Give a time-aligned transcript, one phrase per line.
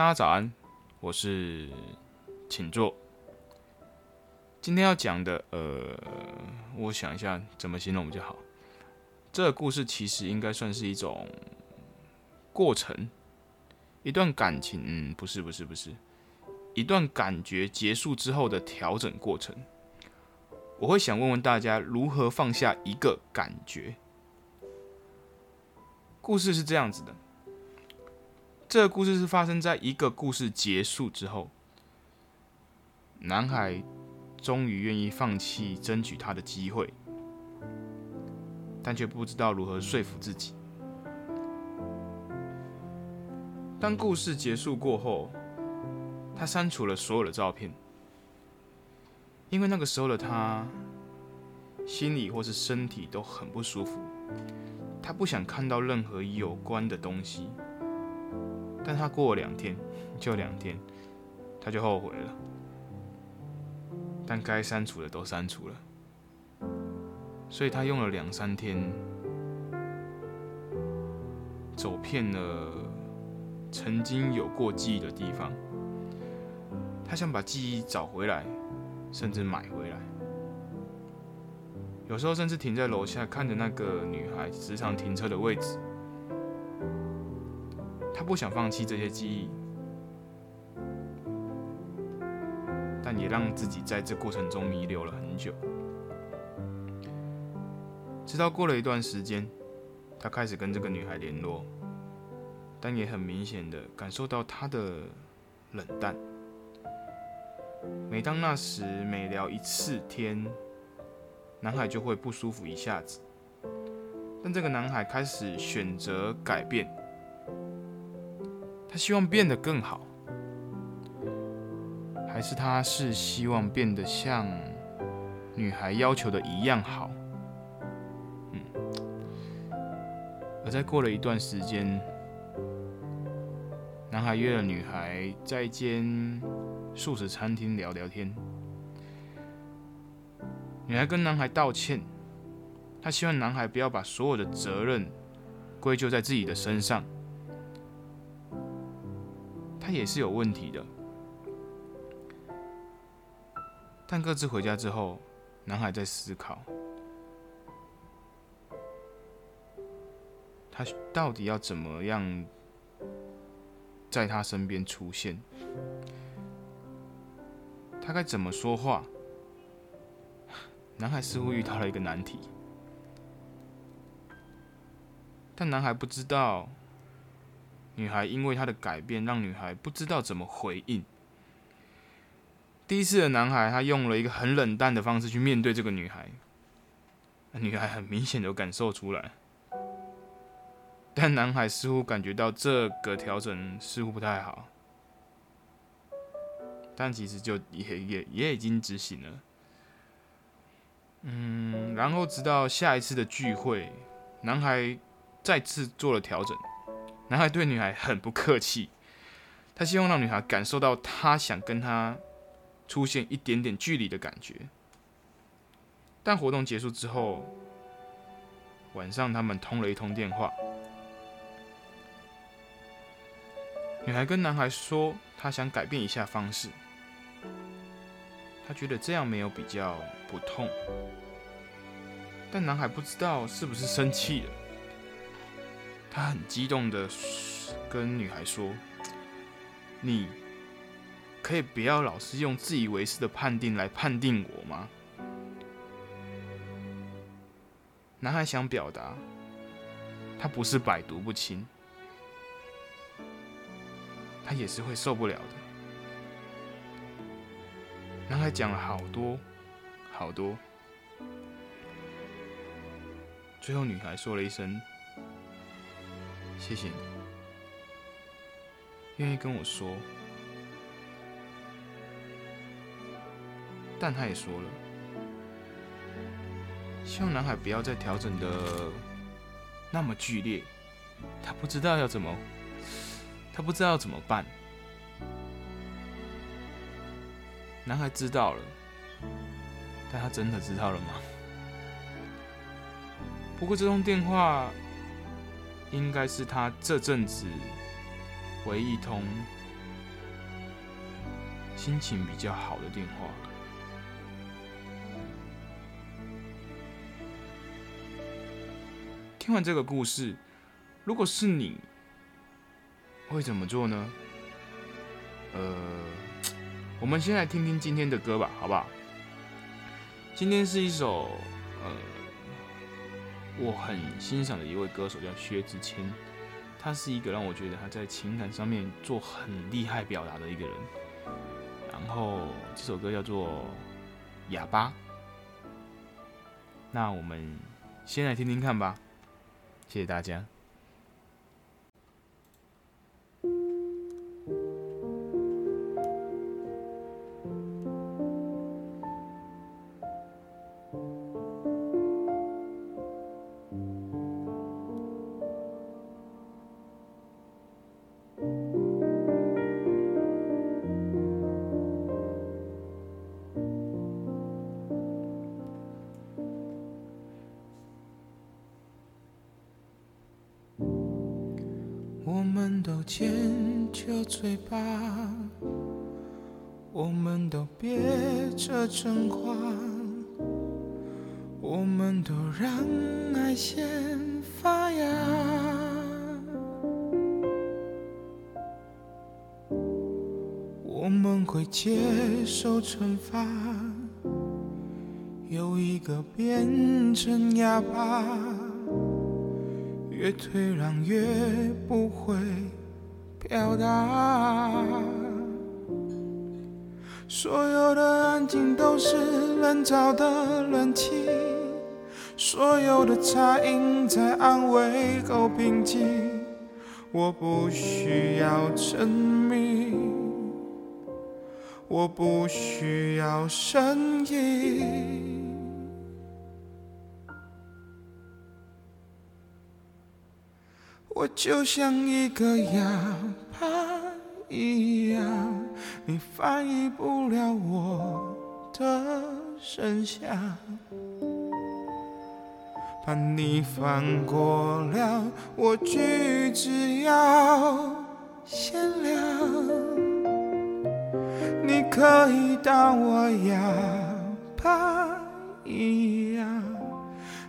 [0.00, 0.50] 大家早安，
[0.98, 1.68] 我是
[2.48, 2.96] 请坐。
[4.58, 5.94] 今天要讲的，呃，
[6.74, 8.34] 我想一下怎么形容比较好。
[9.30, 11.28] 这个故事其实应该算是一种
[12.50, 13.10] 过程，
[14.02, 15.94] 一段感情，嗯，不是，不是，不是，
[16.72, 19.54] 一段感觉结束之后的调整过程。
[20.78, 23.94] 我会想问问大家，如何放下一个感觉？
[26.22, 27.14] 故事是这样子的。
[28.70, 31.50] 这个故事是发生在一个故事结束之后，
[33.18, 33.82] 男孩
[34.40, 36.94] 终于愿意放弃争取他的机会，
[38.80, 40.54] 但却不知道如何说服自己。
[43.80, 45.32] 当故事结束过后，
[46.36, 47.74] 他删除了所有的照片，
[49.48, 50.64] 因为那个时候的他
[51.84, 53.98] 心里或是身体都很不舒服，
[55.02, 57.50] 他不想看到任何有关的东西。
[58.84, 59.76] 但他过了两天，
[60.18, 60.76] 就两天，
[61.60, 62.32] 他就后悔了。
[64.26, 65.74] 但该删除的都删除了，
[67.48, 68.92] 所以他用了两三天，
[71.74, 72.72] 走遍了
[73.72, 75.52] 曾经有过记忆的地方。
[77.04, 78.46] 他想把记忆找回来，
[79.10, 79.96] 甚至买回来。
[82.08, 85.76] 有时候甚至停在楼下，看着那个女孩时常停车的位置。
[88.20, 89.48] 他不想放弃这些记忆，
[93.02, 95.54] 但也让自己在这过程中弥留了很久。
[98.26, 99.48] 直到过了一段时间，
[100.18, 101.64] 他开始跟这个女孩联络，
[102.78, 104.98] 但也很明显的感受到她的
[105.72, 106.14] 冷淡。
[108.10, 110.46] 每当那时每聊一次天，
[111.58, 113.18] 男孩就会不舒服一下子。
[114.44, 116.86] 但这个男孩开始选择改变。
[118.90, 120.00] 他希望变得更好，
[122.28, 124.48] 还是他是希望变得像
[125.54, 127.08] 女孩要求的一样好？
[128.50, 128.60] 嗯。
[130.64, 132.00] 而在过了一段时间，
[134.10, 136.42] 男孩约了女孩在一间
[136.92, 138.34] 素食餐厅聊聊天。
[140.88, 142.00] 女孩跟男孩道歉，
[143.00, 145.08] 她希望男孩不要把所有的责任
[145.78, 147.04] 归咎在自己的身上。
[149.90, 150.86] 他也是有问题的，
[154.06, 155.18] 但各自回家之后，
[155.64, 156.62] 男孩在思考，
[160.70, 162.46] 他到底要怎么样
[164.08, 165.36] 在他身边出现？
[168.00, 169.02] 他该怎么说话？
[170.98, 172.38] 男孩似乎遇到了一个难题，
[175.56, 176.68] 但男孩不知道。
[177.96, 181.04] 女孩因为他的改变，让女孩不知道怎么回应。
[182.86, 186.28] 第一次的男孩，他用了一个很冷淡的方式去面对这个女孩，
[187.52, 189.32] 女孩很明显的感受出来，
[191.14, 194.66] 但男孩似乎感觉到这个调整似乎不太好，
[196.96, 199.40] 但其实就也也也已经执行了。
[201.22, 203.92] 嗯，然后直到下一次的聚会，
[204.42, 204.98] 男孩
[205.42, 206.56] 再次做了调整。
[207.30, 208.90] 男孩对女孩很不客气，
[209.74, 212.16] 他希望让女孩感受到他想跟她
[212.88, 214.56] 出现一点点距离的感觉。
[216.24, 217.46] 但活动结束之后，
[218.94, 220.52] 晚上他们通了一通电话，
[224.04, 226.68] 女孩跟男孩说她想改变一下方式，
[228.66, 229.96] 她觉得这样没有比较
[230.28, 230.68] 不痛。
[232.50, 234.50] 但男孩不知道是不是生气了。
[236.10, 237.08] 他很激动的
[237.88, 238.74] 跟女孩说
[240.02, 240.26] ：“你
[241.40, 244.88] 可以不要老是用自以为是的判定来判定我吗？”
[248.18, 249.14] 男孩想表达，
[250.38, 251.64] 他不是百毒不侵，
[254.44, 255.54] 他也是会受不了的。
[258.28, 259.38] 男孩讲了好多
[260.12, 260.58] 好多，
[263.60, 264.80] 最后女孩说了一声。
[266.60, 266.94] 谢谢你，
[269.16, 269.96] 愿意跟我说，
[273.98, 274.70] 但他也说了，
[277.04, 278.92] 希望男孩不要再调整的
[279.90, 280.62] 那么剧烈，
[281.42, 282.36] 他不知道要怎么，
[283.52, 284.44] 他不知道要怎么办。
[287.84, 288.62] 男孩知道了，
[290.12, 291.14] 但他真的知道了吗？
[293.58, 294.70] 不过这通电话。
[295.92, 297.46] 应该是他这阵子
[298.66, 299.22] 唯一通
[301.76, 303.28] 心情比较好的电话。
[309.38, 310.36] 听完这个故事，
[311.04, 311.76] 如果是你，
[313.28, 314.12] 会怎么做呢？
[315.54, 315.74] 呃，
[317.00, 318.86] 我们先来听听今天的歌吧，好不好？
[320.36, 321.30] 今天是一首
[321.82, 321.90] 呃，
[323.62, 326.10] 我很欣赏的一位歌手，叫薛之谦。
[326.78, 330.74] 他是一个让我觉得他在情感上面做很厉害表达的一个人。
[331.92, 333.48] 然后这首歌叫做
[334.48, 334.88] 《哑巴》，
[336.90, 337.58] 那我们
[338.06, 338.98] 先来听听看吧。
[339.88, 340.42] 谢谢大家。
[372.32, 373.28] 我们都尖
[373.92, 374.78] 着嘴巴，
[376.92, 377.98] 我们都憋
[378.56, 379.52] 着真话，
[381.60, 382.70] 我们都让
[383.34, 385.04] 爱先发芽。
[390.84, 391.98] 我们会接
[392.46, 393.44] 受惩罚，
[395.48, 398.24] 有一个变成哑巴，
[400.20, 401.24] 越退让越
[401.88, 402.34] 不会。
[403.48, 404.84] 表达，
[407.26, 409.16] 所有的安静都是
[409.62, 411.10] 人造的冷清，
[412.36, 416.06] 所有的杂音在安慰后平静。
[417.12, 420.52] 我不需要证明，
[421.88, 425.39] 我不需要声音。
[431.20, 433.14] 我就像一个哑
[433.60, 433.68] 巴
[434.48, 435.22] 一样，
[436.06, 438.34] 你翻译不了我
[438.72, 439.22] 的
[439.60, 440.56] 声响。
[443.04, 445.22] 怕你翻过了，
[445.56, 446.70] 我句子
[447.02, 447.94] 要
[448.46, 449.12] 限量。
[451.66, 453.60] 你可以当我哑
[454.56, 455.20] 巴
[455.66, 456.64] 一样。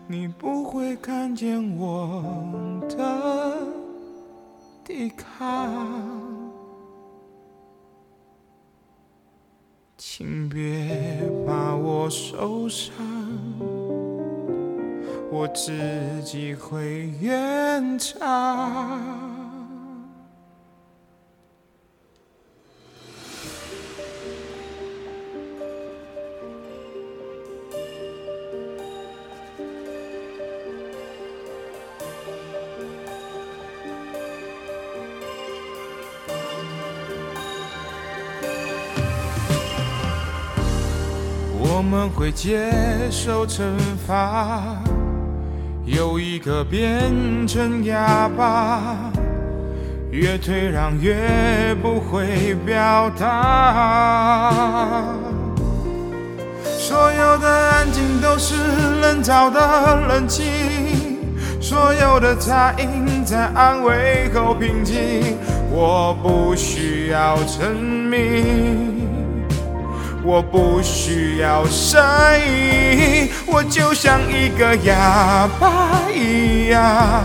[0.07, 2.40] 你不会看见我
[9.97, 12.93] 请别把我受伤，
[15.31, 15.71] 我自
[16.23, 19.30] 己会圆场。
[41.91, 42.71] 们会接
[43.09, 43.63] 受惩
[44.07, 44.81] 罚，
[45.83, 47.11] 有一个变
[47.45, 49.11] 成哑巴，
[50.09, 55.03] 越退让越不会表达。
[56.63, 58.55] 所有的安静都是
[59.01, 59.59] 人造的
[60.07, 60.43] 冷气，
[61.59, 65.37] 所有的杂音在安慰后平静。
[65.69, 69.20] 我不需要证明。
[70.23, 71.99] 我不需要声
[72.39, 77.23] 音，我就像一个哑巴一样，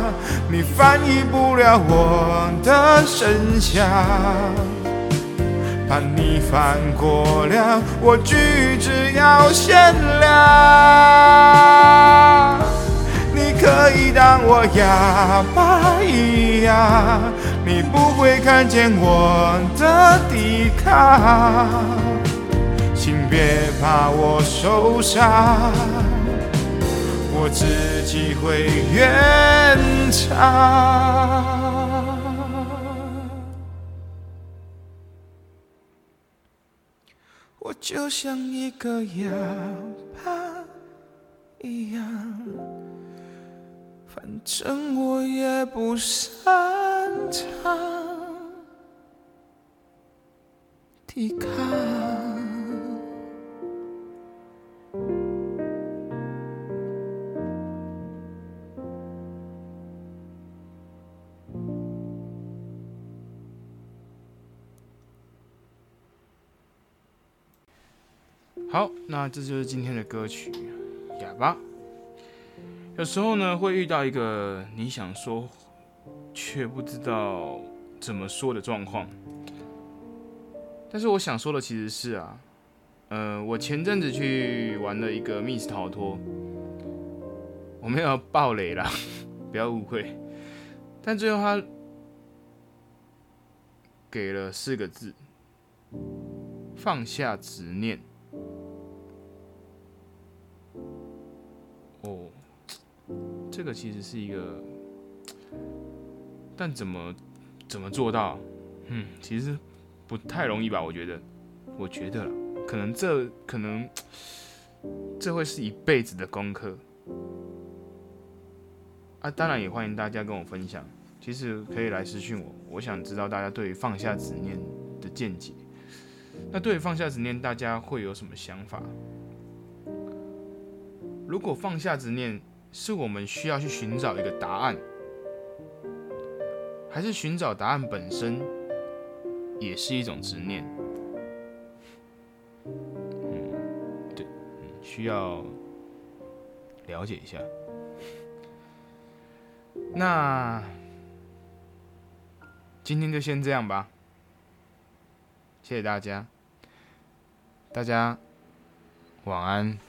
[0.50, 3.87] 你翻译不了我的声响。
[5.88, 10.26] 怕你翻过了，我句子要限量。
[13.35, 17.21] 你可以当我哑巴一样，
[17.65, 21.69] 你不会看见我的抵抗。
[23.28, 25.73] 别怕我受伤，
[27.35, 27.66] 我自
[28.04, 29.76] 己会圆
[30.11, 30.26] 场。
[37.59, 39.28] 我就像一个哑
[40.25, 40.30] 巴
[41.61, 42.04] 一样，
[44.06, 46.52] 反正我也不擅
[47.33, 47.76] 长
[51.06, 52.05] 抵抗。
[69.26, 70.52] 那这就是今天的歌曲
[71.21, 71.52] 《哑巴》。
[72.97, 75.49] 有时候呢，会遇到一个你想说
[76.33, 77.61] 却不知道
[78.00, 79.11] 怎么说的状况。
[80.88, 82.38] 但是我想说的其实是啊，
[83.09, 86.16] 呃，我前阵子去玩了一个密室逃脱，
[87.80, 88.88] 我没有爆雷啦，
[89.50, 90.16] 不要误会。
[91.02, 91.61] 但最后他
[94.09, 95.12] 给了四个字：
[96.76, 97.99] 放下执念。
[102.06, 102.28] 哦。
[103.50, 104.60] 这个其实是一个，
[106.56, 107.14] 但怎么
[107.68, 108.38] 怎么做到？
[108.88, 109.56] 嗯，其实
[110.06, 110.82] 不太容易吧？
[110.82, 111.20] 我觉得，
[111.78, 112.28] 我觉得
[112.66, 113.88] 可能这可能
[115.18, 116.76] 这会是一辈子的功课
[119.20, 119.30] 啊！
[119.30, 120.84] 当然也欢迎大家跟我分享，
[121.20, 124.58] 其实可以来私讯我，我想知道大家对于放下执念
[125.00, 125.52] 的见解。
[126.52, 128.82] 那对于放下执念，大家会有什么想法？
[131.26, 132.40] 如果放下执念，
[132.73, 134.76] 是我们需要去寻找一个答案，
[136.90, 138.40] 还是寻找答案本身
[139.59, 140.64] 也是一种执念？
[142.64, 145.45] 嗯，对，嗯，需要
[146.87, 147.38] 了解一下。
[149.95, 150.62] 那
[152.85, 153.88] 今天就先这样吧，
[155.62, 156.26] 谢谢大家，
[157.73, 158.16] 大家
[159.25, 159.86] 晚安。